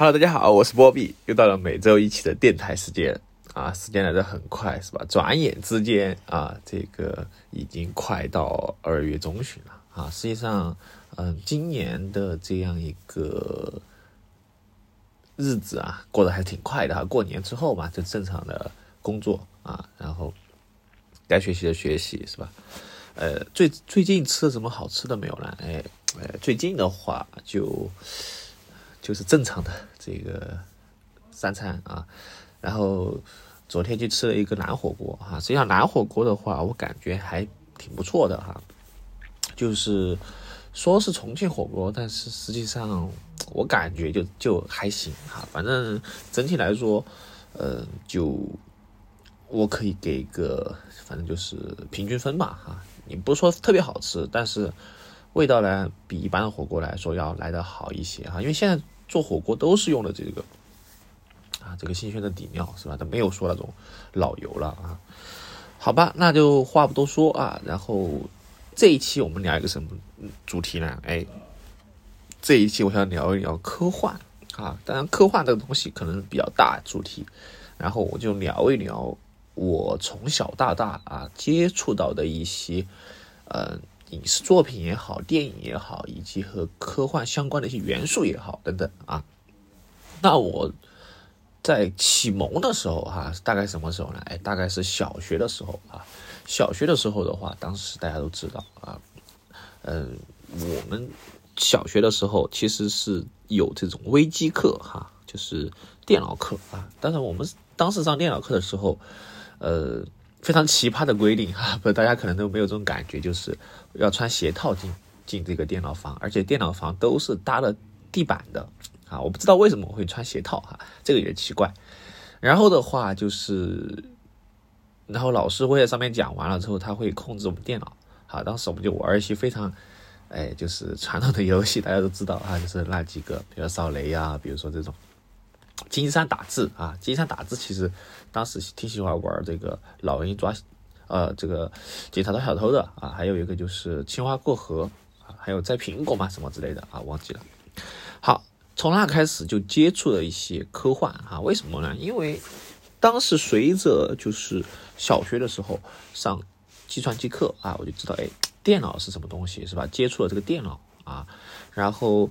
[0.00, 3.20] Hello，大家好，我是波比，又到了每周一期的电台时间
[3.52, 5.04] 啊，时间来得很快，是吧？
[5.08, 10.08] 转眼之间啊，这个已经快到二月中旬了啊。
[10.08, 10.76] 实际上，
[11.16, 13.82] 嗯，今年的这样一个
[15.34, 17.02] 日子啊，过得还挺快的哈。
[17.02, 18.70] 过年之后嘛，就正常的
[19.02, 20.32] 工作啊，然后
[21.26, 22.48] 该学习的学习，是吧？
[23.16, 25.58] 呃，最最近吃了什么好吃的没有呢？
[25.60, 25.84] 哎，
[26.20, 27.90] 呃，最近的话就
[29.00, 30.58] 就是正常的这个
[31.30, 32.06] 三餐啊，
[32.60, 33.18] 然后
[33.68, 35.38] 昨天去吃了一个南火锅哈。
[35.40, 38.60] 实际上南火锅的话，我感觉还挺不错的哈。
[39.56, 40.16] 就是
[40.72, 43.10] 说是重庆火锅，但是实际上
[43.52, 45.46] 我感觉就就还行哈。
[45.50, 47.04] 反正整体来说，
[47.54, 48.38] 呃，就
[49.48, 51.56] 我可以给个反正就是
[51.90, 52.80] 平均分吧哈。
[53.06, 54.72] 你不说特别好吃，但是
[55.34, 58.40] 味道呢比一般的火锅来说要来的好一些哈。
[58.40, 60.42] 因为现在做火锅都是用的这个
[61.62, 62.96] 啊这个新鲜的底料是吧？
[62.96, 63.68] 都没有说那种
[64.12, 64.98] 老油了啊。
[65.78, 67.60] 好吧，那就话不多说啊。
[67.64, 68.10] 然后
[68.74, 69.88] 这一期我们聊一个什么
[70.44, 71.00] 主题呢？
[71.06, 71.24] 哎，
[72.42, 74.18] 这一期我想聊一聊科幻
[74.56, 74.76] 啊。
[74.84, 77.24] 当然，科幻这个东西可能比较大主题，
[77.76, 79.16] 然后我就聊一聊。
[79.54, 82.86] 我从小到大啊接触到的一些，
[83.46, 83.76] 呃，
[84.10, 89.24] 影视作品也好，电影也好，以及和科幻相关的一些元素也好，等等啊。
[90.22, 90.72] 那我
[91.62, 94.20] 在启蒙的时候哈，大概什么时候呢？
[94.24, 96.04] 哎，大概是小学的时候啊。
[96.46, 99.00] 小学的时候的话，当时大家都知道啊，
[99.82, 100.18] 嗯，
[100.52, 101.10] 我们
[101.56, 105.70] 小学的时候其实是有这种微机课哈，就是
[106.06, 106.88] 电脑课啊。
[107.00, 108.98] 但是我们当时上电脑课的时候。
[109.60, 110.04] 呃，
[110.40, 113.56] 非常奇葩的规定哈， 不，大家可能都没有这种感觉，就是
[113.94, 114.92] 要穿鞋套进
[115.26, 117.74] 进这个电脑房，而且电脑房都是搭了
[118.12, 118.68] 地板的
[119.08, 121.72] 啊，我不知道为什么会穿鞋套哈，这个也奇怪。
[122.40, 124.04] 然后的话就是，
[125.06, 129.72] 然后老师会在上面讲完了之后，他会控制我们电脑，好，当时我们就玩一些非常，
[130.28, 134.94] 哎，就是传统的游戏，大家都知道啊，就是那几个，比如扫雷啊，比如说这种。
[135.88, 137.90] 金山打字啊，金山打字其实
[138.32, 140.52] 当时挺喜欢玩这个老鹰抓，
[141.06, 141.70] 呃，这个
[142.10, 144.90] 警察抓小偷的啊，还有一个就是青蛙过河
[145.24, 147.40] 啊，还有摘苹果嘛什么之类的啊，忘记了。
[148.20, 148.44] 好，
[148.76, 151.94] 从那开始就接触了一些科幻啊，为什么呢？
[151.96, 152.40] 因为
[153.00, 154.64] 当时随着就是
[154.96, 155.80] 小学的时候
[156.12, 156.42] 上
[156.86, 158.28] 计算机课啊，我就知道哎，
[158.62, 159.86] 电脑是什么东西是吧？
[159.86, 161.26] 接触了这个电脑啊，
[161.72, 162.28] 然后。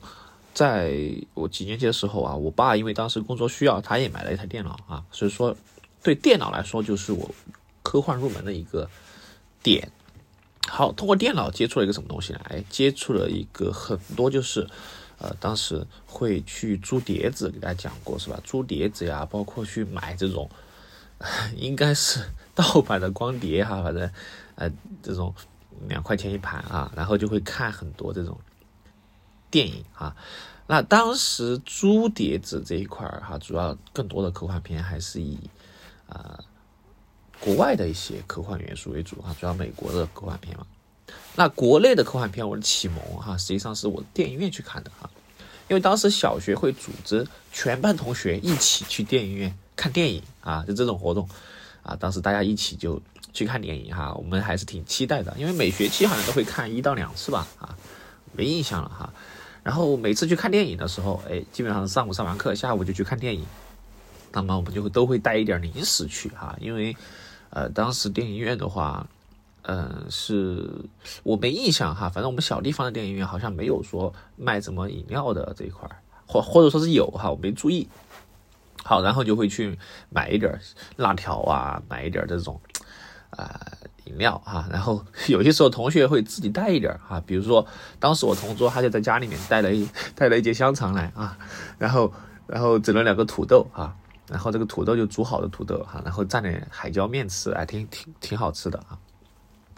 [0.57, 5.55] 在我几年级的时候啊，我爸因为当时工作需要，他也买了一台电脑啊，所以说
[6.01, 7.29] 对电脑来说就是我
[7.83, 8.89] 科幻入门的一个
[9.61, 9.91] 点。
[10.67, 12.41] 好，通过电脑接触了一个什么东西呢？
[12.45, 14.67] 哎，接触了一个很多就是
[15.19, 18.41] 呃，当时会去租碟子，给大家讲过是吧？
[18.43, 20.49] 租碟子呀，包括去买这种
[21.55, 22.19] 应该是
[22.55, 24.09] 盗版的光碟哈，反正
[24.55, 24.67] 呃
[25.03, 25.31] 这种
[25.87, 28.35] 两块钱一盘啊，然后就会看很多这种。
[29.49, 30.15] 电影啊，
[30.67, 35.39] 那当时朱碟子这一块儿哈，主要更多的科幻片还是以
[36.09, 36.39] 啊
[37.39, 40.65] 国外的一些科幻元素为主啊，主要美国的科幻片嘛。
[41.35, 45.09] 那国内的科幻片，我的启蒙哈，实际上是我电影院去看的哈，
[45.69, 51.29] 因为当时小学会组织全班同学一起去电影院看电影啊，就这种活动
[51.83, 57.77] 啊，当时大家一起就去看电影哈，我们还是挺期待的，因为每学期好像都会看一到两次吧啊，
[58.33, 59.13] 没印象了哈。
[59.67, 63.45] 然后每次去看电影的时候，哎，基本上上午上完课，下午就去看电影。
[64.31, 66.95] 那么我们就会都会带一点零食去哈，因为，
[67.49, 69.05] 呃，当时电影院的话，
[69.63, 70.71] 嗯，是
[71.21, 75.85] 我没印象哈，反正我们小地方的电影院好像没有说卖什么饮料的这一块
[76.25, 77.85] 或或者说是有哈，我没注意。
[78.85, 79.77] 好，然后就会去
[80.09, 80.57] 买一点
[80.95, 82.57] 辣条啊，买一点这种，
[83.31, 83.59] 啊。
[84.05, 87.67] 饮料哈，然后 有些时候同学会自己带一点哈，比如说
[87.99, 91.37] 当时我同桌他就在家里面带了一带了一节香肠来啊，
[91.77, 92.13] 然后
[92.47, 93.93] 然后整了两个土豆啊，
[94.29, 98.97] 然后这个土豆就煮好的土豆哈，然后蘸点海椒面吃，还挺挺挺好吃的啊，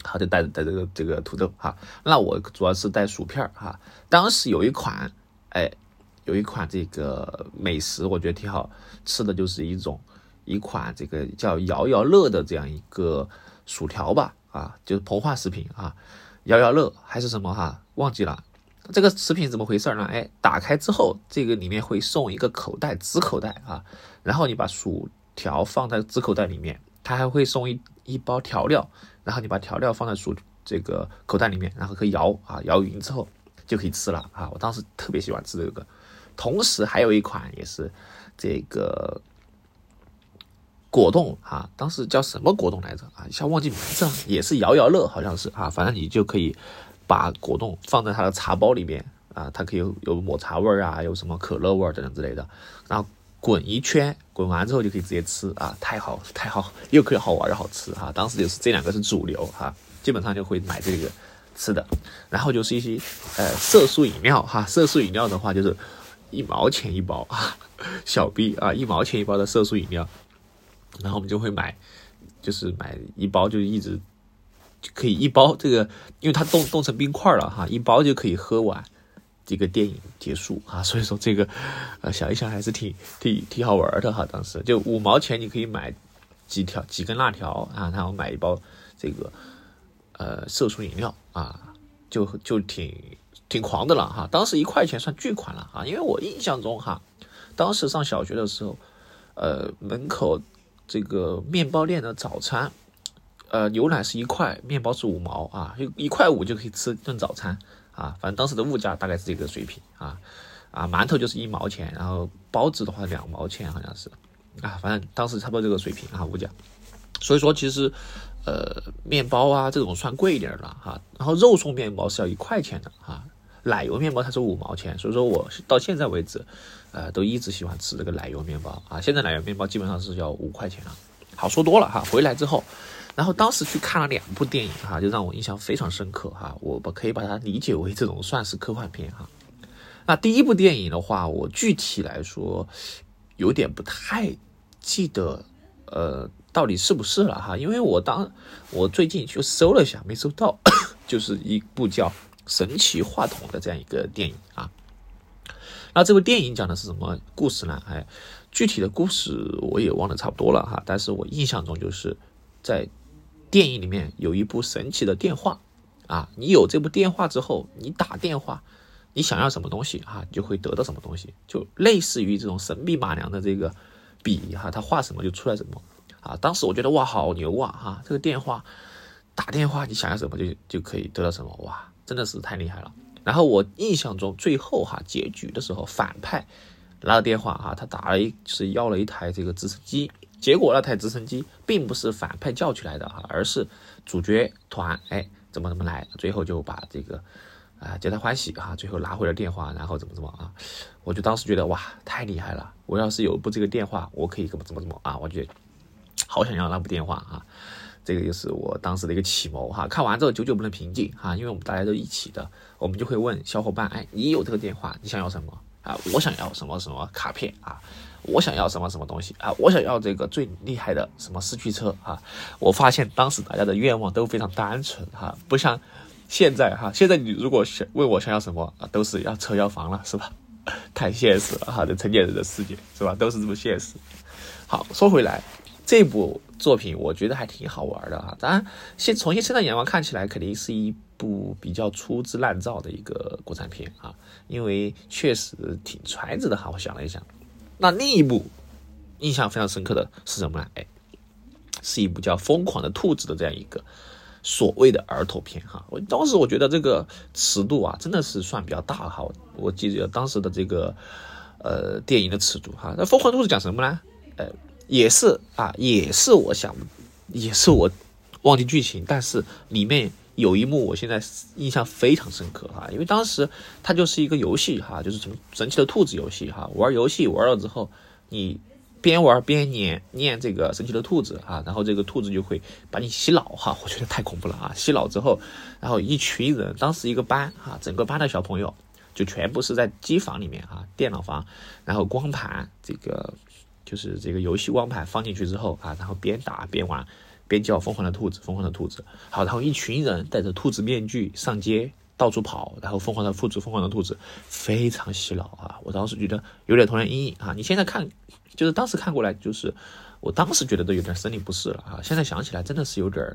[0.04, 3.80] 好就带带这个这个土豆哈，那我主要是带薯片哈，
[4.10, 5.12] 当时有一款
[5.50, 5.72] 哎
[6.25, 8.69] 有一款这个美食我觉得挺好
[9.06, 10.00] 吃的，就是一种
[10.50, 13.30] 一款这个叫摇摇乐的这样一个。
[13.72, 15.96] 薯条吧，啊，就是膨化食品啊，
[16.46, 18.44] 摇摇乐还是什么哈，忘记了。
[18.92, 20.06] 这个食品怎么回事呢？
[20.06, 23.86] 哎，打开之后，这个里面会送一个口袋，纸口袋啊，
[24.24, 28.90] 然后你把薯条放在纸口袋里面，它还会送一一包调料，
[29.24, 30.36] 然后你把调料放在薯
[30.66, 33.28] 这个口袋里面，然后可以摇啊，摇匀之后
[33.68, 34.50] 就可以吃了啊。
[34.52, 35.86] 我当时特别喜欢吃这个
[36.36, 37.92] 同时还有一款也是
[38.36, 39.22] 这个
[40.92, 43.26] 果冻啊，当时叫什么果冻来着啊？
[43.30, 46.56] 一下忘记名字了，也是摇摇乐，好像是啊，反正你就可以
[47.06, 49.06] 把果冻放在它的茶包里面
[49.36, 52.44] 啊，它可以有抹茶味儿啊，有什么可乐味儿等等之类的，
[52.88, 53.08] 然后
[53.40, 58.12] 滚一圈，滚完之后就可以直接吃啊，太好太好，又可以好玩又好吃哈。
[58.12, 59.72] 当时就是这两个是主流哈，
[60.02, 61.08] 基本上就会买这个
[61.56, 61.86] 吃的，
[62.32, 63.00] 然后就是一些
[63.38, 65.78] 呃色素饮料哈，色素饮料的话就是
[66.32, 67.56] 一毛钱一包啊，
[68.06, 70.10] 小 B 啊一毛钱一包的色素饮料。
[71.02, 71.78] 然后我们就会买，
[72.42, 74.00] 就是买一包，就一直
[74.94, 75.90] 可以一包这个，
[76.20, 78.84] 因为它冻冻成冰块了哈，一包就可以喝完
[79.46, 80.84] 这个电影结束啊。
[80.84, 81.48] 所以说这个
[82.02, 84.26] 呃想一想还是挺挺挺好玩的哈。
[84.26, 85.94] 当时就五毛钱你可以买
[86.48, 88.60] 几条几根辣条啊，然后买一包
[88.98, 89.32] 这个
[90.14, 91.74] 呃色素饮料啊，
[92.10, 92.94] 就就挺
[93.48, 94.28] 挺狂的了哈。
[94.32, 97.02] 当时一块钱算巨款了啊，因为我印象中哈，
[97.56, 98.78] 当时上小学的时候，
[99.36, 100.42] 呃门口。
[100.90, 102.72] 这个面包店的早餐，
[103.50, 107.58] 呃，牛奶是一块，面包是五毛啊，一一块五就可以吃顿早餐
[107.92, 108.18] 啊。
[108.20, 110.20] 反正当时的物价大概是这个水平啊
[110.72, 114.10] 啊，馒头就是一毛钱，然后包子的话两毛钱好像是
[114.62, 116.50] 啊，反正当时差不多这个水平啊物价。
[117.22, 117.94] 所以说其实
[118.48, 123.24] 呃面包啊这种算贵一点的哈，然后肉松面包是要一块钱的哈。
[123.62, 126.44] 奶油面包它是五毛钱，所以说我到现在为止，
[126.92, 129.00] 呃，都一直喜欢吃这个奶油面包啊。
[129.00, 130.96] 现在奶油面包基本上是要五块钱了，
[131.36, 132.04] 好说多了哈。
[132.12, 132.64] 回来之后，
[133.16, 136.56] 然后当时去看了两部电影哈，就让我印象非常深刻哈。
[136.62, 139.30] 我可以把它理解为这种算是科幻片哈。
[140.06, 142.68] 那第一部电影的话，我具体来说
[143.38, 144.36] 有点不太
[144.80, 145.44] 记得，
[145.86, 147.58] 呃，到底是不是了哈？
[147.58, 148.32] 因为我当
[148.72, 150.58] 我最近去搜了一下，没搜到，
[151.08, 152.12] 就是一部叫。
[152.48, 154.68] 神奇话筒的这样一个电影啊，
[155.94, 157.82] 那这部电影讲的是什么故事呢？
[157.88, 158.06] 哎，
[158.52, 162.16] 具体的故事我也忘得差不多了哈，但是我印象中就是
[162.62, 162.88] 在
[163.50, 165.60] 电影里面有一部神奇的电话
[166.08, 168.64] 啊，你有这部电话之后，你打电话，
[169.14, 173.74] 你想要什么东西啊，你就会得到什么东西，就类似于这种神秘马良的这个
[174.24, 175.82] 笔哈，他画什么就出来什么
[176.22, 176.38] 啊。
[176.40, 178.64] 当时我觉得哇，好牛啊哈，这个电话
[179.34, 181.92] 打电话，你想要什么就就可以得到什么哇。
[182.06, 182.92] 真的是太厉害了。
[183.30, 186.48] 然后我印象中最后哈结局的时候，反派
[187.02, 190.12] 拿了电话哈，他打了一是要了一台这个直升机。
[190.42, 193.68] 结果那台直升机并不是反派叫起来的哈，而是
[194.04, 197.24] 主角团哎怎么怎么来，最后就把这个
[197.80, 200.52] 啊皆大欢喜哈，最后拿回了电话，然后怎么怎么啊，
[201.04, 202.74] 我就当时觉得哇太厉害了。
[202.88, 205.54] 我要是有一部这个电话，我可以怎么怎么怎么啊，我觉得
[206.26, 207.46] 好想要那部电话啊。
[208.10, 215.54] 这个就是我当时的一个启蒙哈，看完之后久久不能平静哈，因为我们大家都一起的，我们就会问小伙伴，哎，你有这个电话，你想要什么
[215.84, 215.96] 啊？
[216.12, 217.80] 我想要什么什么卡片啊？
[218.24, 219.54] 我想要什么什么东西啊？
[219.60, 222.20] 我想要这个最厉害的什么四驱车啊？
[222.58, 225.80] 我发现当时大家的愿望都非常单纯哈，不像
[226.28, 230.34] 现在哈，现在你如果想问我想要什么啊，都是要车要房了是吧？
[230.96, 233.14] 太现实了哈，这成年人的世界是吧？
[233.14, 233.94] 都是这么现实。
[234.66, 235.44] 好，说回来。
[235.86, 238.66] 这部作品我觉得还挺好玩的哈，当然
[238.98, 244.14] 现从现在眼光看起来，肯定是一部比较粗制滥造的一个国产片啊，
[244.48, 246.70] 因为确实挺揣子的哈。
[246.72, 247.26] 我想了一想，
[247.78, 248.46] 那另一部
[249.20, 250.68] 印象非常深刻的是什么呢？
[250.76, 250.86] 哎，
[251.81, 253.81] 是一部叫《疯狂的兔子》的这样一个
[254.44, 255.86] 所谓的儿童片哈。
[255.90, 259.26] 我当时我觉得这个尺度啊，真的是算比较大哈。
[259.56, 260.94] 我记得当时的这个
[261.64, 262.94] 呃电影的尺度哈。
[262.98, 264.00] 那《疯狂兔子》讲什么呢？
[264.36, 264.45] 呃。
[264.90, 266.76] 也是啊，也是我想，
[267.28, 267.90] 也是我
[268.42, 271.22] 忘记剧情，但是里面有一幕我现在
[271.58, 273.48] 印象非常深刻哈，因为当时
[273.84, 277.92] 它就是一个游戏哈，就是什么神奇的兔子游戏哈，玩游戏玩了之后，
[278.30, 278.60] 你
[279.00, 284.74] 边玩边念念这个神奇的兔子啊，然后这个兔子就会把你洗脑哈， 我觉得太恐怖了啊！
[284.76, 285.40] 洗脑之后，
[285.80, 288.74] 然后一群人，当时一个班哈，整个班的小朋友
[289.14, 291.46] 就全部是在机房里面啊，电脑房，
[291.86, 293.34] 然后光盘这个。
[293.90, 297.04] 就是这个游戏光盘放进去之后啊，然后边打边玩，
[297.48, 299.04] 边叫疯狂的兔子，疯狂的兔子。
[299.31, 304.16] 好，然后一群人戴着兔子面具上街到处跑，然后疯狂的兔子，疯狂的兔子，
[304.48, 305.80] 非常洗脑啊！
[305.84, 307.52] 我当时觉得有点童年阴影啊。
[307.56, 308.08] 你现在看，
[308.56, 309.74] 就是当时看过来，就是
[310.19, 312.00] 我当时觉得都有点生理不适了啊。
[312.04, 313.26] 现在想起来真的是有点，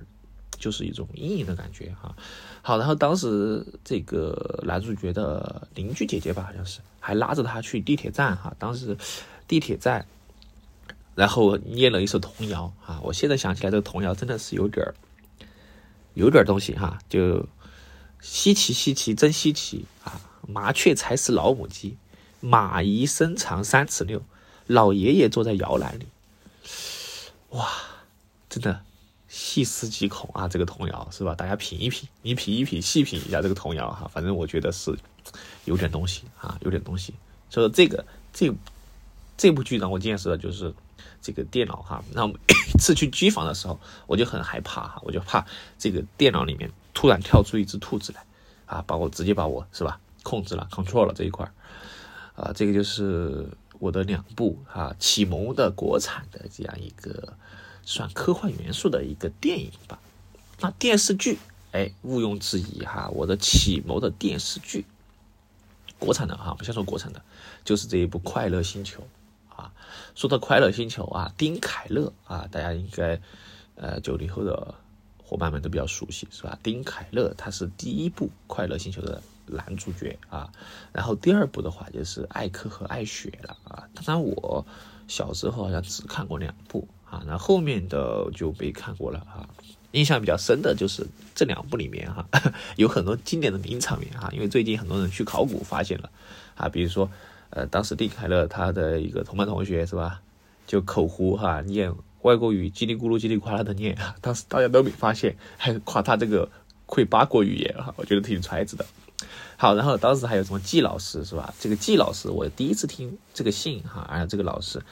[0.57, 2.15] 就是一种阴影的感觉哈。
[2.63, 8.55] 好，然后当时这个男主角的邻居姐姐吧，好像是还拉着他去地铁站哈。
[8.57, 8.97] 当时
[9.49, 10.07] 地铁站。
[11.15, 13.01] 然后念了一首童谣啊！
[13.03, 14.95] 我现在想起来，这个童谣真的是有点儿，
[16.15, 16.99] 有点东西哈。
[17.09, 17.47] 就
[18.21, 20.21] 稀奇稀奇真稀奇啊！
[20.47, 21.97] 麻雀才是老母鸡，
[22.41, 24.23] 马姨身长三尺六，
[24.67, 26.07] 老爷爷坐在摇篮里。
[27.51, 27.69] 哇，
[28.49, 28.83] 真的
[29.29, 30.49] 细思极恐啊！
[30.49, 31.35] 这个童谣是吧？
[31.35, 34.11] 大家品一品，你品一品，细品一下这个童谣哈。
[34.13, 34.93] 反正我觉得是
[35.65, 37.15] 有点东西啊，有点东西。
[37.51, 38.53] 所以这个这
[39.37, 40.75] 这部剧让我见识的就是
[41.25, 42.05] 这个电脑哈。
[42.13, 42.39] 那我每
[42.79, 45.45] 次去机房的时候，我就很害怕哈，我就怕
[45.77, 48.25] 这个电脑里面突然跳出一只兔子来
[48.67, 51.51] 啊，把我直接把我是吧控制了，control 了这一块
[52.37, 52.53] 啊。
[52.55, 53.49] 这个就是
[53.81, 57.33] 我的两部啊启蒙的国产的这样一个。
[57.87, 59.99] 算科幻元素的一个电影吧，
[60.61, 61.39] 那电视剧，
[61.73, 64.87] 哎，毋庸置疑哈，我的启蒙的电视剧，
[65.99, 67.21] 国产的哈，我们先说国产的，
[67.63, 69.03] 就是这一部《快乐星球》
[69.57, 69.73] 啊。
[70.15, 73.21] 说到《快乐星球》啊，丁凯乐啊，大家应该
[73.77, 74.75] 呃九零后的
[75.23, 76.59] 伙伴们都比较熟悉是吧？
[76.63, 80.51] 丁凯乐他是第一部《快乐星球》的男主角啊，
[80.93, 83.89] 然后第二部的话就是艾克和艾雪了啊。
[83.95, 84.65] 当然我
[85.09, 86.87] 小时候好像只看过两部。
[87.05, 89.49] 啊，那后面的就没看过了啊。
[89.93, 92.27] 印象比较深的就是这两部里面哈，
[92.75, 94.29] 有很多经典的名场面哈。
[94.33, 96.11] 因为最近很多人去考古发现了
[96.57, 97.09] 啊，比如说
[97.55, 100.21] 呃，当时丁凯乐他的一个同班同学是吧，
[100.67, 106.51] 就口胡哈念外国语叽里咕噜叽里呱啦的念，当时大家都没发现，还夸他这个
[106.85, 108.85] 会八国语言哈，我觉得挺揣子的。
[109.57, 111.55] 好，然后当时还有什么季老师是吧？
[111.61, 114.83] 这个季老师我第一次听这个姓哈，而且这个老师。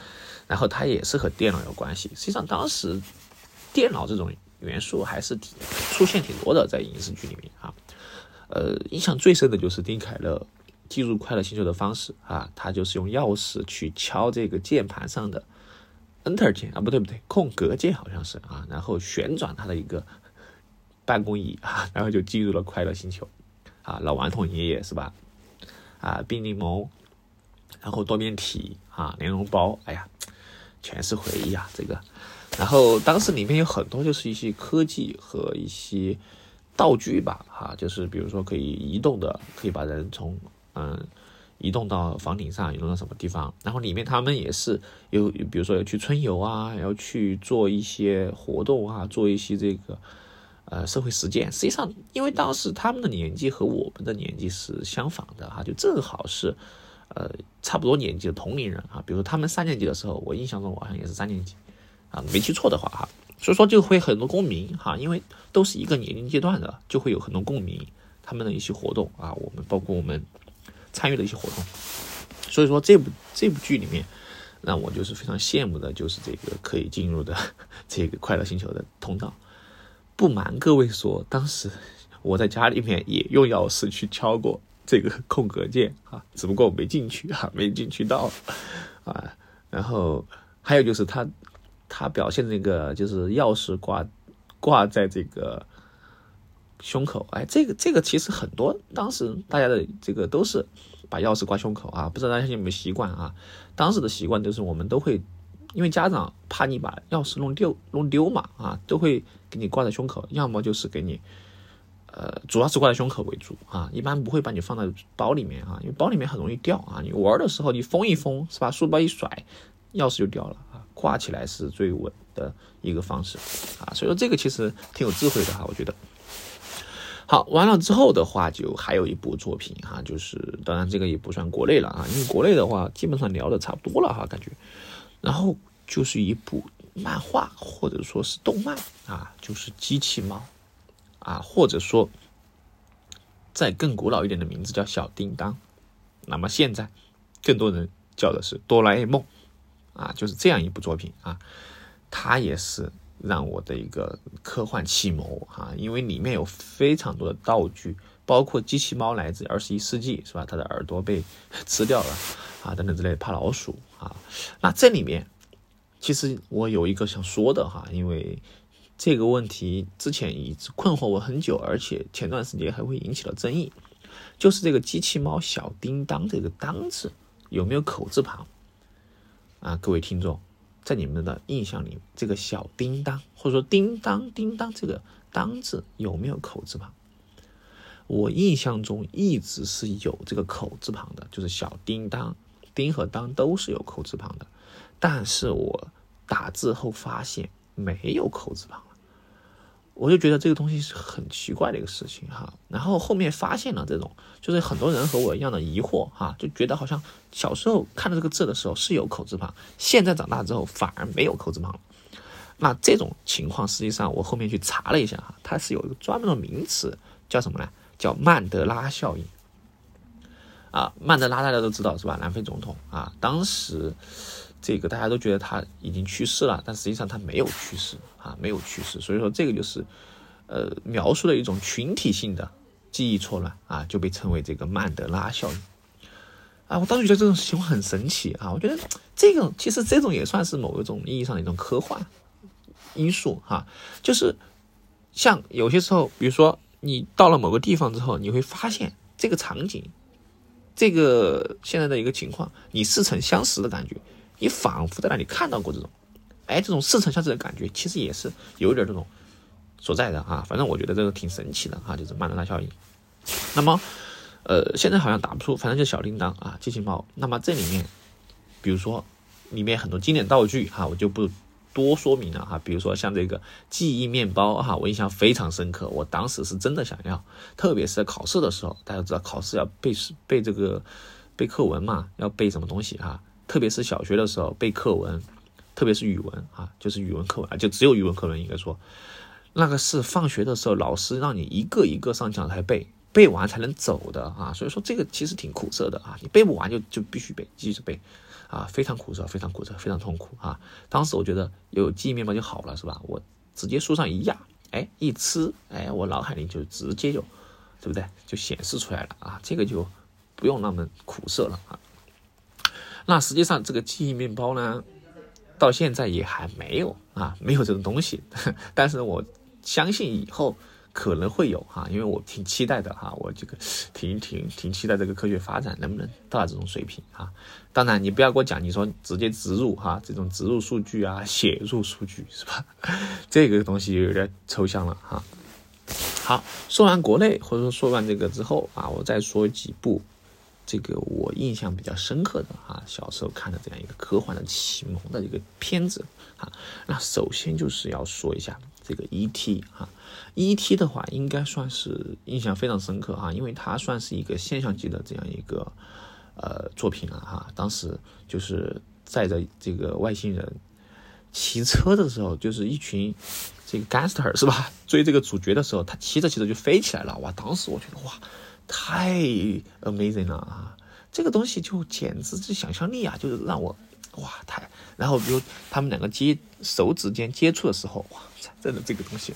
[0.47, 2.11] 然后他也是和电脑有关系。
[2.15, 3.01] 实际上，当时
[3.73, 5.57] 电脑这种元素还是挺
[5.93, 7.73] 出现挺多的，在影视剧里面啊。
[8.49, 10.47] 呃，印象最深的就是丁凯乐
[10.93, 15.43] 进入快乐星球的方式啊，他就是用钥匙去敲这个键盘上的
[16.25, 20.05] Enter 键啊，不对不对，空格键好像是啊，然后旋转他的一个
[21.07, 23.27] 办公椅啊， 然后就进入了快乐星球
[23.83, 23.99] 啊。
[24.03, 25.15] 老顽童爷爷是吧？
[26.01, 26.89] 啊，冰柠檬，
[27.81, 30.07] 然后多面体啊，莲蓉包，哎呀。
[30.85, 32.01] 全是回忆啊，这个，
[32.59, 36.19] 然后当时里面有很多就是一些科技和一些
[36.77, 40.37] 道具吧，哈，就是比如说可以移动的，可以把人从
[40.75, 41.07] 嗯
[41.59, 49.99] 移动到房顶上，移动到什么地方，然后里面他们也是有，比如说要去春游啊，要去做一些活动啊，做一些这个
[50.65, 51.51] 呃社会实践。
[51.53, 56.55] 实际上，因为当时他们的年纪和我们的年纪是相仿的哈，就正好是。
[57.15, 61.55] 呃，差不多年纪的同龄人啊，比如说他们三年级的时候，我印象中我好像也是三年级，
[62.09, 67.87] 啊，没记错的话哈，所以说就会很多共鸣哈，因为都是一个年龄阶段的，就会有很多共鸣，
[68.23, 70.25] 他们的一些活动啊，我们包括我们
[70.93, 71.65] 参与的一些活动，
[72.51, 74.05] 所以说这部这部剧里面，
[74.61, 77.37] 让我就是非常羡慕的，就是这个可以进入的
[77.89, 79.35] 这个快乐星球的通道。
[80.17, 81.71] 不瞒各位说，当时
[82.23, 84.61] 我在家里面也用钥匙去敲过。
[84.85, 88.29] 这个空格键啊，只不过我没进去啊，没进去到
[89.05, 89.33] 啊。
[89.71, 90.27] 然后
[90.61, 91.27] 还有就是他
[91.89, 94.05] 他表现那个就是钥匙挂
[94.59, 95.65] 挂在这个
[96.83, 100.67] 胸口，哎，这个这个其实很多当时大家的这个都是
[101.09, 103.35] 把钥匙挂胸口啊，不知道大家有没有习惯啊？
[103.75, 105.23] 当时的习惯就是我们都会
[105.73, 111.21] 因为家长怕你把钥匙弄丢弄丢嘛啊，都会给你挂在胸口，要么就是给你。
[112.15, 114.87] 呃，主要是挂在胸口为主啊，一般不会把你放在
[115.17, 117.01] 包里面啊，因为包里面很容易掉啊。
[117.03, 118.71] 你玩的时候你封一封是吧？
[118.71, 119.27] 书包一甩，
[119.95, 120.85] 钥匙就掉了啊。
[120.93, 123.39] 挂起来是最稳的一个方式
[123.83, 125.95] 啊，所以说这个其实挺有智慧的哈，我觉得。
[127.33, 134.53] 好，完了之后的话，就还有一部作品哈，就是当然这个也不算国内了啊，因为国内的话基本上聊的差不多了哈，感觉。
[135.23, 136.63] 然后就是一部
[136.93, 140.45] 漫画或者说是动漫啊，就是机器猫。
[141.21, 142.11] 啊，或者说，
[143.55, 145.57] 再更古老一点的名字叫小叮当，
[146.27, 146.91] 那么现在
[147.43, 149.25] 更多人叫的是哆啦 A 梦，
[149.95, 151.39] 啊，就是这样一部作品啊，
[152.11, 152.93] 它也是
[153.23, 160.45] 让我的一个科幻启蒙啊，因为里面有非常多的道具，包括机器猫来自二十一世纪，是吧？
[160.47, 161.23] 它的耳朵被
[161.67, 162.17] 吃掉了
[162.65, 164.15] 啊，等等之类，怕老鼠啊，
[164.61, 165.27] 那这里面
[166.01, 168.43] 其实我有一个想说的哈，因为。
[168.99, 173.73] 这个问题之前一直困惑我很久，而且前段时间还会引起了争议，
[174.39, 177.11] 就是这个机器猫小叮当这个“当”字
[177.49, 178.47] 有没有口字旁？
[179.59, 180.39] 啊，各位听众，
[180.85, 186.93] 在你们的印象里，这个小叮当或者说叮当叮当这个“当”字有没有口字旁？
[188.09, 192.37] 我印象中一直是有这个口字旁的，就是小叮当，
[192.75, 194.47] 叮和当都是有口字旁的，
[194.99, 195.89] 但是我
[196.27, 198.83] 打字后发现没有口字旁。
[199.95, 202.53] 我就觉得这个东西是很奇怪的一个事情哈。
[202.69, 211.81] 然后后面发现了这种，就是很多人和我一样的疑惑哈，就觉得好像小时候看到这个字的时候是有口字旁，现在长大之后反而没有口字旁了。
[212.59, 216.97] 那这种情况，实际上我后面去查了一下哈，它是有一个专门的名词，
[217.29, 217.69] 叫什么呢？
[217.99, 219.25] 叫曼德拉效应。
[220.71, 222.17] 啊，曼德拉大家都知道是吧？
[222.19, 223.95] 南非总统啊，当时
[224.63, 229.01] 这个大家都觉得他已经去世了，但实际上他没有去世啊，没有去世。
[229.01, 229.85] 所以说这个就是
[230.47, 232.51] 呃描述了一种群体性的
[232.91, 235.63] 记忆错乱啊，就被称为这个曼德拉效应。
[236.69, 238.79] 啊，我当时觉得这种情况很神奇啊，我觉得
[239.15, 242.07] 这个其实这种也算是某一种意义上的一种科幻。
[242.95, 243.67] 因素哈，
[244.03, 244.37] 就是
[245.15, 249.91] 像有些时候，比如说你到了某个地方之后，你会发现这个场景，
[250.77, 253.97] 这个现在的一个情况，你似曾相识的感觉，
[254.43, 255.89] 你仿佛在那里看到过这种，
[256.47, 259.07] 哎，这种似曾相识的感觉，其实也是有点这种
[259.79, 260.45] 所在的啊。
[260.49, 262.69] 反正我觉得这个挺神奇的哈，就是曼德拉效应。
[263.55, 263.81] 那么，
[264.43, 267.05] 呃，现在好像打不出，反正就小叮当啊，机器猫。
[267.15, 267.87] 那么这里面，
[268.61, 269.05] 比如说
[269.51, 271.31] 里面很多经典道具哈，我就不。
[271.75, 275.89] 多说明了哈，比如说像这个记忆面包哈，我印象非常深刻。
[275.89, 277.25] 我当时是真的想要，
[277.57, 279.91] 特别是在考试的时候，大家知道考试要背
[280.27, 280.83] 背这个
[281.35, 283.23] 背课文嘛，要背什么东西哈？
[283.53, 285.23] 特别是小学的时候背课文，
[285.75, 288.81] 特别是语文啊，就是语文课文啊，就只有语文课文应该说，
[289.53, 294.55] 那个是放学的时候老师让你一个一个上讲台背，背完才能走的啊。
[294.55, 298.01] 所以说这个其实挺苦涩的啊，你背不完就就必须背，继续背。
[298.49, 300.59] 啊，非常苦涩，非常苦涩，非常痛苦啊！
[300.89, 303.01] 当时我觉得有记忆面包就好了，是吧？
[303.05, 303.21] 我
[303.55, 304.39] 直接书上一压，
[304.71, 307.23] 哎，一吃，哎，我脑海里就直接就，
[307.81, 308.05] 对不对？
[308.27, 309.41] 就显示出来了啊！
[309.43, 309.87] 这个就
[310.37, 311.79] 不用那么苦涩了啊。
[313.07, 314.83] 那实际上这个记忆面包呢，
[315.59, 318.23] 到现在也还没有啊，没有这种东西。
[318.75, 319.25] 但是我
[319.63, 320.57] 相信以后。
[320.95, 323.57] 可能会有哈，因为我挺期待的哈，我这个
[323.95, 327.33] 挺挺挺期待这个科学发展能不能到达这种水平啊。
[327.73, 332.63] 当然，你不要给我讲，你说直接植入哈，这种植入数据啊，写入数据是吧？
[333.31, 335.25] 这个东西有点抽象了哈。
[336.25, 340.03] 好，说完国内或者说说完这个之后啊，我再说几部
[340.73, 346.03] 这个我印象比较深刻的哈，小时候看的这样一个科幻的启蒙的一个片子
[346.39, 346.51] 啊。
[346.87, 349.63] 那首先就是要说一下这个 E.T.
[349.71, 349.87] 哈。
[350.35, 350.77] E.T.
[350.77, 355.71] 的话，应该算是印象非常深刻哈，因为它算是一个现象级的这样一个
[356.37, 357.47] 呃作品了哈。
[357.55, 360.57] 当时就是载着这个外星人
[361.35, 363.15] 骑车的时候，就是一群
[363.67, 364.73] 这个 gangster 是吧？
[364.89, 367.31] 追这个主角的时候，他骑着骑着就飞起来了哇！
[367.33, 368.15] 当时我觉得哇，
[368.75, 369.13] 太
[369.83, 370.75] amazing 了啊！
[371.13, 373.77] 这个东西就简直是想象力啊，就是让我
[374.17, 374.67] 哇太……
[374.97, 375.39] 然后比如
[375.71, 378.21] 他们两个接手指间接触的时候，哇，
[378.63, 379.35] 真的这个东西。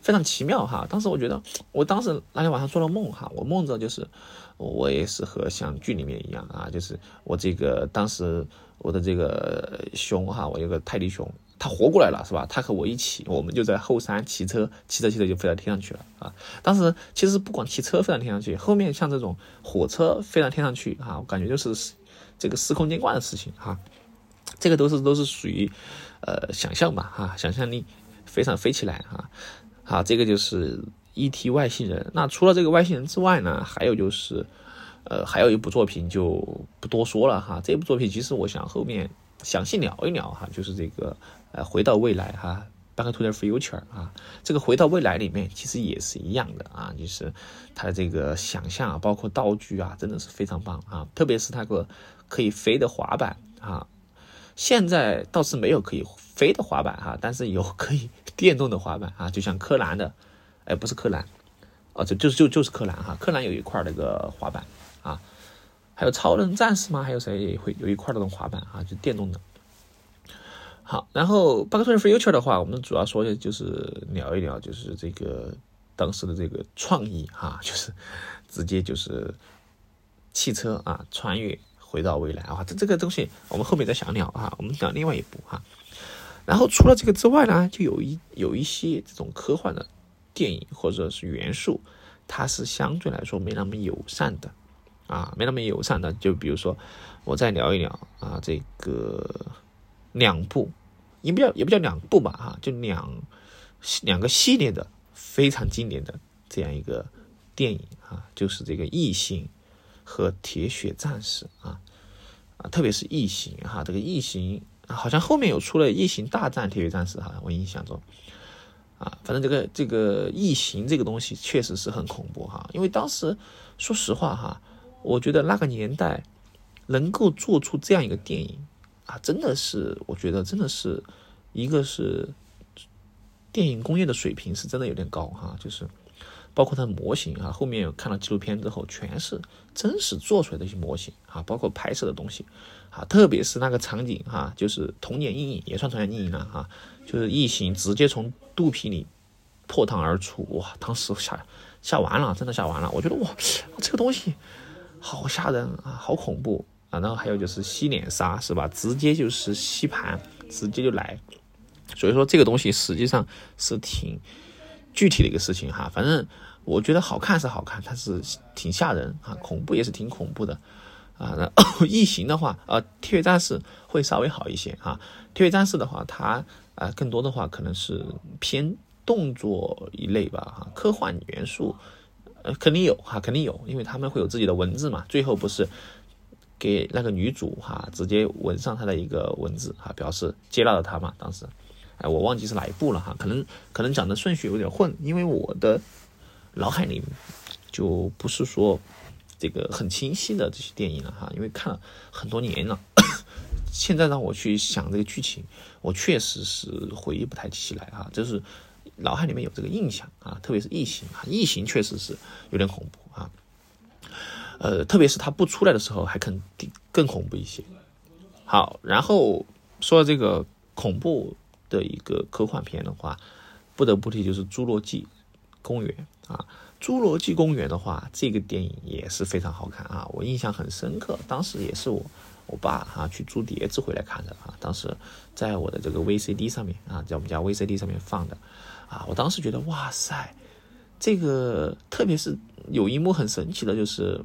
[0.00, 0.86] 非常奇妙哈！
[0.88, 1.42] 当时我觉得，
[1.72, 4.08] 我当时那天晚上做了梦哈，我梦着就是
[4.56, 8.46] 我也是和像剧里面一样啊，就是我这个当时
[8.78, 12.46] 我的这个熊哈，我有个泰迪熊，他活过来了是吧？
[12.48, 16.34] 他和我一起，我们就在后山骑车，骑着骑着就飞到天上去了啊！
[16.62, 21.94] 当时其实不管骑车飞到天上去，后面像这种火车飞到天上去哈，我感觉就是
[22.38, 23.78] 这个司空见惯的事情哈，
[24.58, 25.70] 这个都是都是属于
[26.20, 27.84] 呃想象吧哈，想象力
[28.26, 29.30] 非常飞起来哈。
[29.82, 30.82] 好，这个就是
[31.14, 31.48] E.T.
[31.48, 32.10] 外星人。
[32.12, 34.44] 那除了这个外星人之外呢，还有就是，
[35.04, 37.60] 呃，还有一部作品就不多说了哈。
[37.64, 39.08] 这部作品其实我想后面
[39.46, 41.16] 详细聊一聊哈，就是这个
[41.52, 44.12] 呃，回到未来哈，Back to the Future 啊。
[44.42, 47.32] 这个回到未来里面其实也是一样的啊，就是
[47.72, 51.06] 它的这个想象啊，包括道具啊，真的是非常棒啊。
[51.14, 51.86] 特别是它个
[52.26, 53.86] 可以飞的滑板啊，
[54.56, 58.10] 现在倒是没有可以飞的滑板哈，但是有可以。
[58.36, 60.12] 电动的滑板啊，就像柯南的，
[60.66, 61.24] 哎，不是柯南，
[61.94, 64.62] 哦，这就就就是柯南哈，柯南有一块那个滑板
[65.02, 65.18] 啊，
[65.98, 67.02] 还有超人战士吗？
[67.02, 69.40] 还有谁会有一块那种滑板啊，就电动的。
[70.82, 75.54] 好，然后《Back to the Future》的话，我们主要说的就是聊一聊，就是这个
[75.96, 77.90] 当时的这个创意哈，就是
[78.46, 79.34] 直接就是
[80.34, 85.62] 汽车啊，穿越回到未来啊，这这个东西我们后面再详聊啊，我们讲另外一部哈。
[86.44, 89.86] 然后除了这个之外呢，就有一有一些这种科幻的
[90.34, 91.80] 电影或者是元素，
[92.28, 94.52] 它是相对来说没那么友善的，
[95.06, 96.12] 啊，没那么友善的。
[96.12, 96.76] 就比如说，
[97.24, 99.46] 我再聊一聊啊，这个
[100.12, 100.70] 两部，
[101.22, 103.22] 也不叫也不叫两部吧，哈，就两
[104.02, 107.06] 两个系列的非常经典的这样一个
[107.54, 109.44] 电影啊，就是这个《异形》
[110.04, 111.80] 和《铁血战士》啊，
[112.56, 114.58] 啊，特别是《异形》哈，这个《异形》。
[114.88, 118.00] 好像后面有出了《异形大战铁血战士》哈，我印象中，
[119.00, 123.36] 啊，反正这个这个异形这个东西确实是很恐怖哈，因为当时
[123.78, 124.60] 说实话哈，
[125.06, 126.22] 我觉得那个年代
[126.86, 128.58] 能够做出这样一个电影
[129.06, 131.02] 啊，真的是我觉得真的是
[131.52, 132.28] 一个是
[133.52, 135.86] 电影工业的水平是真的有点高哈，就是
[136.52, 139.40] 包括它的模型啊，后面有看了纪录片之后，全是
[139.74, 142.44] 真实做出来的一些模型啊，包括拍摄的东西
[142.90, 146.68] 啊，特别是那个场景哈，就是童年阴影也算童年阴影了哈。
[147.06, 149.06] 就是异形直接从肚皮里
[149.68, 150.74] 破膛而出，哇！
[150.80, 151.46] 当时吓
[151.80, 152.90] 吓完了，真的吓完了。
[152.90, 153.30] 我觉得哇，
[153.78, 154.34] 这个东西
[155.00, 156.98] 好吓人啊，好恐怖啊！
[157.00, 158.66] 然后还有就是吸脸杀，是吧？
[158.68, 161.18] 直接就是吸盘，直接就来。
[161.94, 164.18] 所以说这个东西实际上是挺
[164.92, 165.90] 具体的一个事情哈。
[165.92, 166.26] 反正
[166.64, 168.20] 我觉得好看是好看，但是
[168.54, 170.58] 挺吓人啊，恐怖也是挺恐怖的
[171.16, 171.34] 啊。
[171.36, 174.98] 那异形的话，呃，铁血战士会稍微好一些啊。
[175.32, 178.04] 铁血战士的话，它啊，更多的话可能是
[178.40, 181.76] 偏动作一类吧，哈，科幻元素，
[182.54, 185.04] 肯定有哈，肯定有，因为他们会有自己的文字嘛。
[185.08, 185.68] 最后不是
[186.58, 191.14] 给那个女主哈直接纹上她的一个文字哈，表示接纳了她嘛。
[191.18, 191.46] 当时，
[191.98, 195.80] 哎，我忘记是哪一部了哈，可能可能讲的顺序有点混，因为我的
[196.54, 197.02] 脑海里
[197.70, 198.80] 就不是说
[199.38, 201.80] 这个很清晰的这些电影了哈，因为看了
[202.10, 202.78] 很多年了。
[203.70, 205.44] 现在让我去想这个剧情，
[205.82, 208.42] 我确实是回忆不太起来啊，就是
[208.96, 212.16] 脑海里面有这个印象啊，特别是异形啊，异形确实是
[212.50, 213.30] 有点恐怖啊，
[214.58, 217.62] 呃，特别是它不出来的时候，还肯定更恐怖一些。
[218.44, 219.44] 好，然后
[219.80, 221.36] 说这个恐怖
[221.68, 223.18] 的一个科幻片的话，
[223.74, 225.06] 不得不提就是《侏罗纪
[225.62, 226.46] 公园》啊，
[226.84, 232.04] 《侏罗纪公园》的话，这个电影也是非常好看啊，我印象很深刻，当时也是我。
[232.48, 234.96] 我爸啊去租碟子回来看的啊，当时
[235.34, 238.38] 在我的这个 VCD 上面啊，在我们家 VCD 上面放的
[238.88, 240.34] 啊，我当时觉得哇塞，
[240.98, 244.24] 这个特别是有一幕很神奇的，就是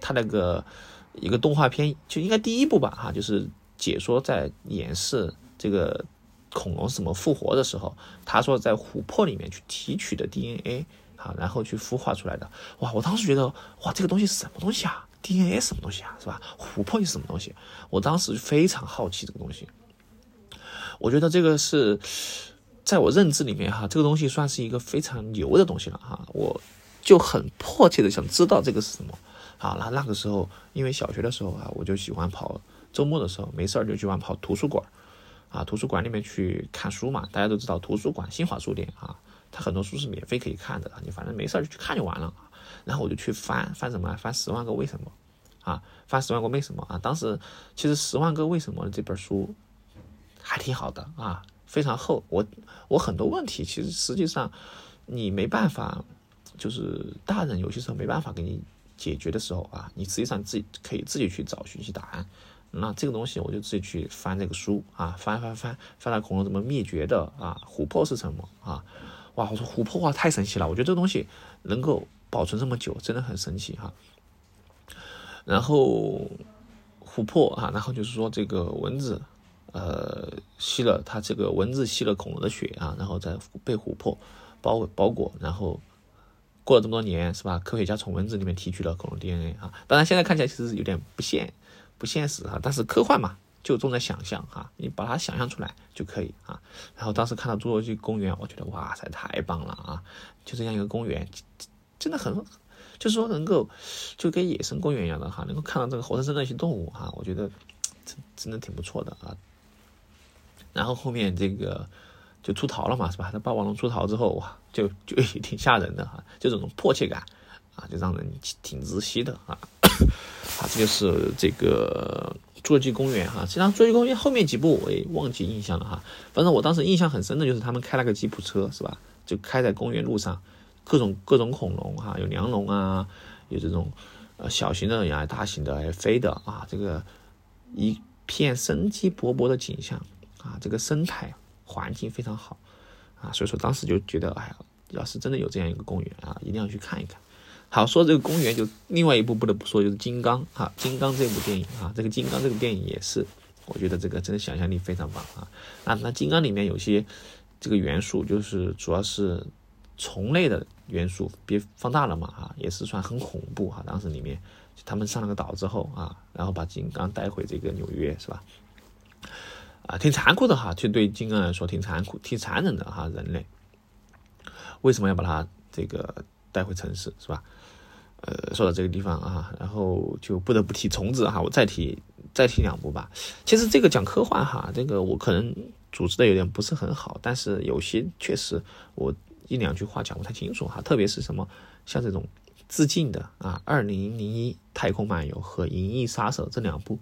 [0.00, 0.64] 他那个
[1.14, 6.04] 一个动画片就应该第一部吧哈，就是解说在演示这个
[6.52, 10.84] 恐龙怎么复活的时候，他说在琥珀里面去提取的 DNA
[11.16, 13.46] 啊，然后去孵化出来的哇，我当时觉得
[13.82, 16.42] 哇，这个东西是什么东西啊？DNA 什么东西啊，是吧？
[16.58, 17.54] 琥珀是什么东西？
[17.90, 19.68] 我当时非常好奇这个东西。
[20.98, 21.98] 我觉得这个是
[22.84, 26.20] 在我认知里面哈，这个东西算是一个非常牛的东西了哈。
[26.32, 26.60] 我
[27.00, 29.16] 就很迫切的想知道这个是什么。
[29.58, 32.60] 好，那那个时候因为小学的时候啊，我就喜欢跑，
[32.92, 34.84] 周末的时候没事儿就喜欢跑图书馆
[35.50, 37.28] 啊，图书馆里面去看书嘛。
[37.30, 39.16] 大家都知道图书馆新华书店啊，
[39.52, 42.32] 它很多书是免费可以看的，你反正没事儿就去看就完了。
[42.84, 44.12] 然后我就去翻翻什么？
[44.16, 45.12] 翻《十万个为什么》
[45.70, 46.98] 啊，翻《十万个为什么》啊。
[46.98, 47.38] 当时
[47.76, 49.54] 其实《十万个为什么》这本书
[50.40, 52.22] 还挺好的啊，非常厚。
[52.28, 52.44] 我
[52.88, 54.52] 我很多问题其实实际上
[55.06, 56.04] 你没办法，
[56.58, 58.60] 就是大人有些时候没办法给你
[58.98, 62.26] 解决的时候啊，你实际上自己可以自己去找寻一些答案。
[62.70, 68.84] 那这个东西我就自己去翻这个书啊，翻翻翻翻到恐龙怎么灭绝的啊，琥珀是什么啊？
[69.36, 71.26] 哇，我说琥珀哇太神奇了，我觉得这个东西
[71.62, 72.06] 能够。
[72.32, 73.92] 保存这么久，真的很神奇哈。
[75.44, 76.30] 然后
[77.04, 79.20] 琥珀啊，然后就是说这个蚊子，
[79.72, 84.16] 呃，吸了它这个蚊子吸了恐龙的血啊，然后再被琥珀
[84.60, 85.80] 包包裹，然后
[86.64, 87.58] 过了这么多年是吧？
[87.58, 89.72] 科学家从蚊子里面提取了恐龙 DNA 啊。
[89.86, 91.52] 当然现在看起来其实有点不现
[91.98, 96.60] 不现实啊，但是科幻嘛，就重在想象哈，你把它想象出来就可以啊。
[96.96, 100.02] 然后当时看到侏罗纪公园，我觉得哇塞，太棒了啊！
[100.44, 101.28] 就这样一个公园。
[101.98, 102.34] 真的很，
[102.98, 103.70] 就是说能够
[104.16, 107.48] 就跟野生公园一样的哈，能够看到这个活生生的一些动物哈，我觉得
[108.04, 109.36] 真真的挺不错的啊。
[110.72, 111.86] 然后后面这个
[112.42, 113.30] 就出逃了嘛，是吧？
[113.32, 117.22] 那霸王龙出逃之后哇，就 就也挺吓人的哈，就这种迫切感
[117.76, 118.26] 啊，就让人
[118.62, 119.58] 挺窒息的啊。
[120.60, 123.42] 啊，这就是这个侏罗纪公园哈。
[123.46, 128.98] 实际上侏罗纪公园后面几部我也忘记印象了哈，反正我当时印象很深的就是他们开了个吉普车是吧？
[129.26, 130.40] 就开在公园路上。
[130.84, 133.06] 各种各种恐龙哈，有梁龙啊，
[133.50, 133.92] 有这种
[134.36, 137.00] 呃小型的呀，大型的，还飞的啊，这个
[137.72, 140.04] 一片生机勃勃的景象
[140.42, 142.58] 啊，这个生态环境非常好
[143.20, 144.56] 啊，所以说当时就觉得，哎呀，
[144.90, 147.20] 要是真的有这样一个公园啊，一定要去看一看。
[147.68, 153.26] 好，说这个公园就另外一部不得不说就是金刚哈，金刚这部电影啊，这个金刚这个电影也是，
[153.66, 155.48] 我觉得这个真的想象力非常棒啊。
[155.84, 157.04] 那那金刚里面有些
[157.60, 159.46] 这个元素就是主要是。
[159.98, 163.84] 虫类的元素别放大了嘛啊，也是算很恐怖哈。
[163.86, 164.36] 当时里面
[164.84, 168.42] 他们上了个岛之后啊，然后把金刚带回这个纽约是吧？
[169.86, 173.10] 啊，挺残酷的哈，就对金刚来说挺残酷、挺残忍的哈。
[173.14, 173.44] 人类
[174.82, 177.42] 为什么要把它这个带回城市，是吧？
[178.22, 182.00] 呃，说到这个地方啊，然后就不得不提虫子哈，我再提
[182.32, 183.10] 再提两部吧。
[183.44, 185.52] 其实这个讲科幻哈，这个我可能
[185.90, 188.62] 组织的有点不是很好，但是有些确实
[188.94, 189.12] 我
[189.48, 191.48] 一两句话讲不太清楚哈，特别是什么
[191.84, 192.24] 像这种
[192.68, 197.00] 致敬的啊，《二零零一太空漫游》和《银翼杀手》这两部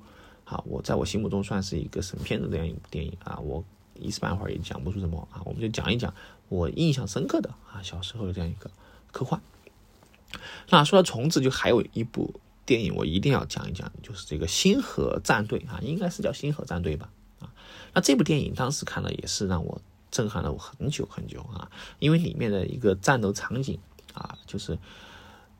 [0.51, 3.63] 啊，我在我心目中算是一个神片的这样一部电影啊，我
[3.95, 6.13] 一时半会儿也讲不出什么啊，我们就讲一讲
[6.49, 8.69] 我印象深刻的啊，小时候的这样一个
[9.13, 9.41] 科幻。
[10.71, 17.11] 那说到虫子，就还有一部电影我一定要讲一讲，就是这个《星河战队》啊，应该是叫《星河战队》吧？
[17.39, 17.53] 啊，
[17.95, 23.79] 那这部电影当时看了也是让我震撼了我很久很久啊，因为里面的一个战斗场景
[24.13, 24.79] 啊，就是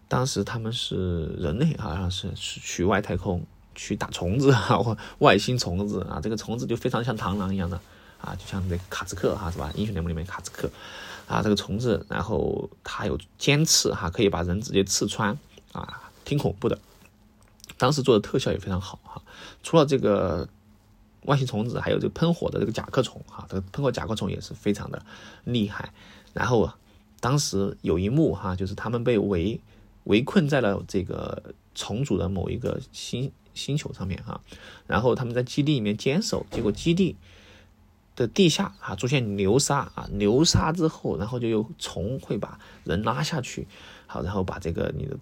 [0.09, 3.44] 当时他们是人类好像是去外太空
[3.80, 7.80] 去打虫子啊，或外星虫子啊， 这个虫子就非常像螳螂一样的
[8.20, 9.72] 啊，就像那个卡兹克哈是吧？
[9.74, 10.70] 英雄联盟里面卡兹克。
[11.26, 15.38] 啊，这个虫子，然后它有尖刺，哈，可以把人直接刺穿，
[15.70, 16.76] 啊，挺恐怖的。
[17.78, 19.22] 当时做的特效也非常好，哈。
[19.62, 20.48] 除了这个
[21.26, 25.00] 外星虫子，还有这个喷火的这个甲壳虫，哈，这个喷火甲壳虫也是非常的
[25.44, 25.92] 厉害。
[26.32, 26.68] 然后
[27.20, 29.60] 当时有一幕，哈，就是他们被围
[30.04, 31.40] 围困在了这个
[31.76, 34.40] 重组的某一个星星球上面，哈。
[34.86, 37.16] 然后他们在基地里面坚守，结果基地。
[38.16, 43.66] 的地下啊，出现流沙啊，流沙之后，然后就有虫会把人拉下去，
[44.06, 45.16] 好，然后把这个你的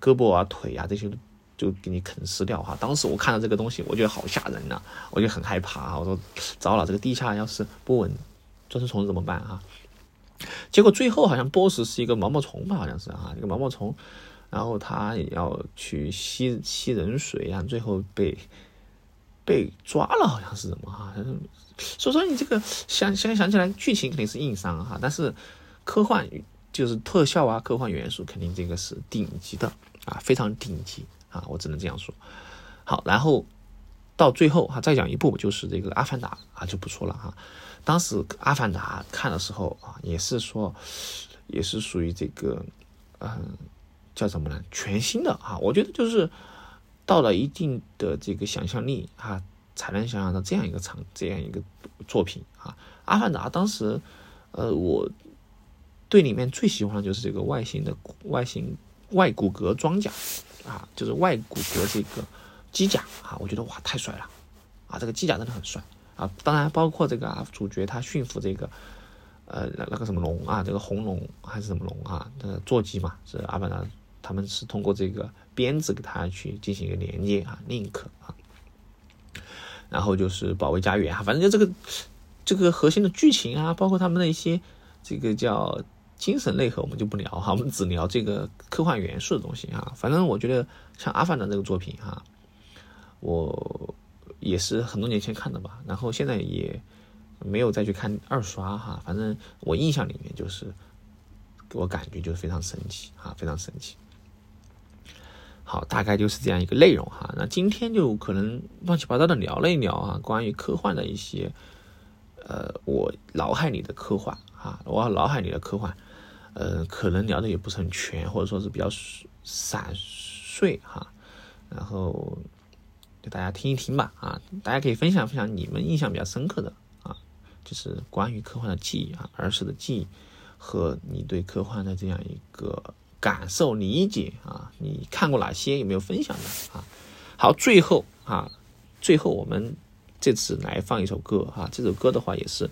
[0.00, 1.10] 胳膊啊、腿啊这些
[1.58, 2.74] 就给你啃食掉哈。
[2.80, 4.80] 当时我看到这个东西，我觉得好吓人呐，
[5.10, 5.98] 我就很害怕啊。
[5.98, 6.18] 我说
[6.58, 8.10] 糟了，这个地下要是不稳，
[8.70, 9.60] 钻成虫怎么办啊？
[10.70, 13.94] 结果最后好像 BOSS 是一个毛毛虫吧，好像是啊，一个毛毛虫，
[14.56, 18.38] 然后他也要去吸吸人水啊，最后被。
[19.48, 21.14] 被抓了，好像是什么哈？
[21.78, 25.32] 所以说你这个想想想起来，剧情肯定是硬伤哈，但是
[25.84, 26.28] 科幻
[26.72, 29.68] 就是特效啊，科幻元素肯定这个是顶级的
[30.04, 32.12] 啊，非常顶级啊，我只能这样说。
[32.82, 33.46] 好，然后
[34.16, 37.32] 到最后哈，再讲一部就是这个《阿凡达》啊，就不说了哈。
[37.84, 40.74] 当时《阿凡达》看的时候啊，也是说，
[41.46, 42.66] 也是属于这个
[43.20, 43.56] 嗯，
[44.16, 44.60] 叫什么呢？
[44.72, 46.28] 全新的啊，我觉得就是。
[47.08, 49.40] 到了一定的这个想象力啊，
[49.76, 51.62] 才能想象到这样一个场这样一个
[52.08, 52.76] 作品啊。
[53.04, 54.00] 阿凡达当时，
[54.50, 55.08] 呃，我
[56.08, 58.76] 对里面最喜欢的就是这个外星的外星
[59.10, 60.10] 外骨骼装甲
[60.66, 62.26] 啊，就是外骨骼这个
[62.72, 64.28] 机甲啊，我觉得哇太帅了
[64.88, 65.80] 啊，这个机甲真的很帅
[66.16, 66.28] 啊。
[66.42, 68.68] 当然包括这个啊主角他驯服这个
[69.44, 73.80] 呃那个什么龙啊，这个红龙还是什么龙啊，这个坐骑嘛，是阿凡达。
[74.26, 78.34] 他们是通过这个鞭子给它去进行一个连接啊，link 啊，
[79.88, 81.72] 然后就是保卫家园啊，反正就这个
[82.44, 84.60] 这个核心的剧情啊，包括他们的一些
[85.04, 85.80] 这个叫
[86.16, 89.92] 精神内核，我们就不聊哈，我们只聊这个科幻元素的东西啊。
[89.94, 90.66] 反正我觉得
[90.98, 92.24] 像阿凡达这个作品哈，
[93.20, 93.94] 我
[94.40, 96.82] 也是很多年前看的吧，然后现在也
[97.38, 99.00] 没有再去看二刷哈。
[99.04, 100.74] 反正我印象里面就是
[101.68, 103.96] 给我感觉就是非常神奇啊，非常神奇。
[105.68, 107.34] 好，大概就是这样一个内容哈。
[107.36, 111.52] 那今天就可能乱七八糟的聊了一聊啊，关于科幻的一些，
[112.44, 115.96] 呃，我脑海里的科幻啊，我脑海里的科幻，
[116.54, 118.88] 呃，可能聊的也不是很全，或者说是比较
[119.42, 121.12] 散碎哈。
[121.68, 122.38] 然后
[123.20, 127.16] 给大家听一听吧啊，大家可以分享分享你们印象比较深刻的啊，
[127.64, 130.06] 就是关于科幻的记忆啊，儿时的记忆
[130.56, 132.94] 和你对科幻的这样一个。
[133.20, 135.78] 感受理解啊，你看过哪些？
[135.78, 136.84] 有没有分享的啊？
[137.36, 138.50] 好，最后啊，
[139.00, 139.76] 最后我们
[140.20, 142.70] 这次来放一首歌啊，这首歌的话也是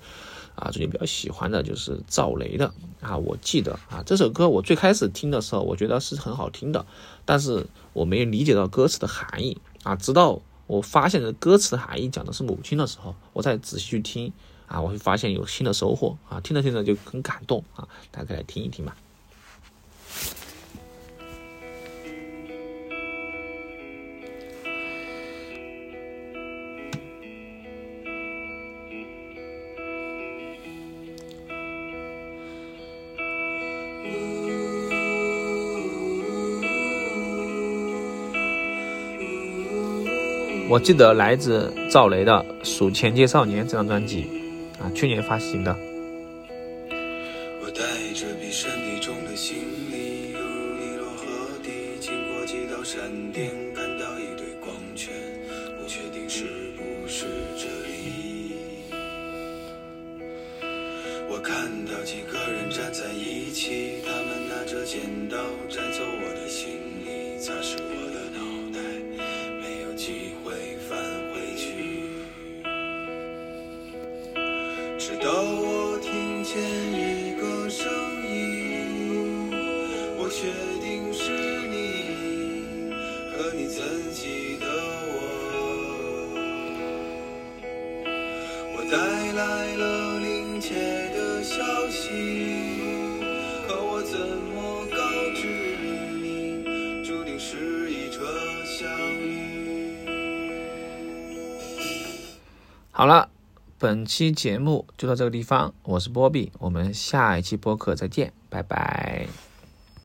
[0.54, 3.16] 啊，最近比较喜欢的就是赵雷的啊。
[3.16, 6.86] 我记得啊，这首歌我最开始听的时候，我觉得是很好听的，
[7.24, 9.96] 但是我没有理解到歌词的含义啊。
[9.96, 14.32] 直到我发现的歌词的含义讲的是母亲的时候，我再仔细去听
[14.66, 16.40] 啊，我会发现有新的收获啊。
[16.40, 18.96] 听着听着就很感动啊，大家来听一听吧。
[40.74, 44.26] 我记得来自赵雷的《数钱街少年》这张专辑，
[44.82, 45.72] 啊，去年发行的。
[47.62, 47.80] 我带
[48.12, 49.56] 着比身体重的行
[49.88, 51.24] 李，犹如一落河
[51.62, 53.00] 底，经过几道闪
[53.32, 53.52] 电，
[103.84, 109.28] 本期节目就到这个地方，我是波比，我们下一期播客再见，拜拜。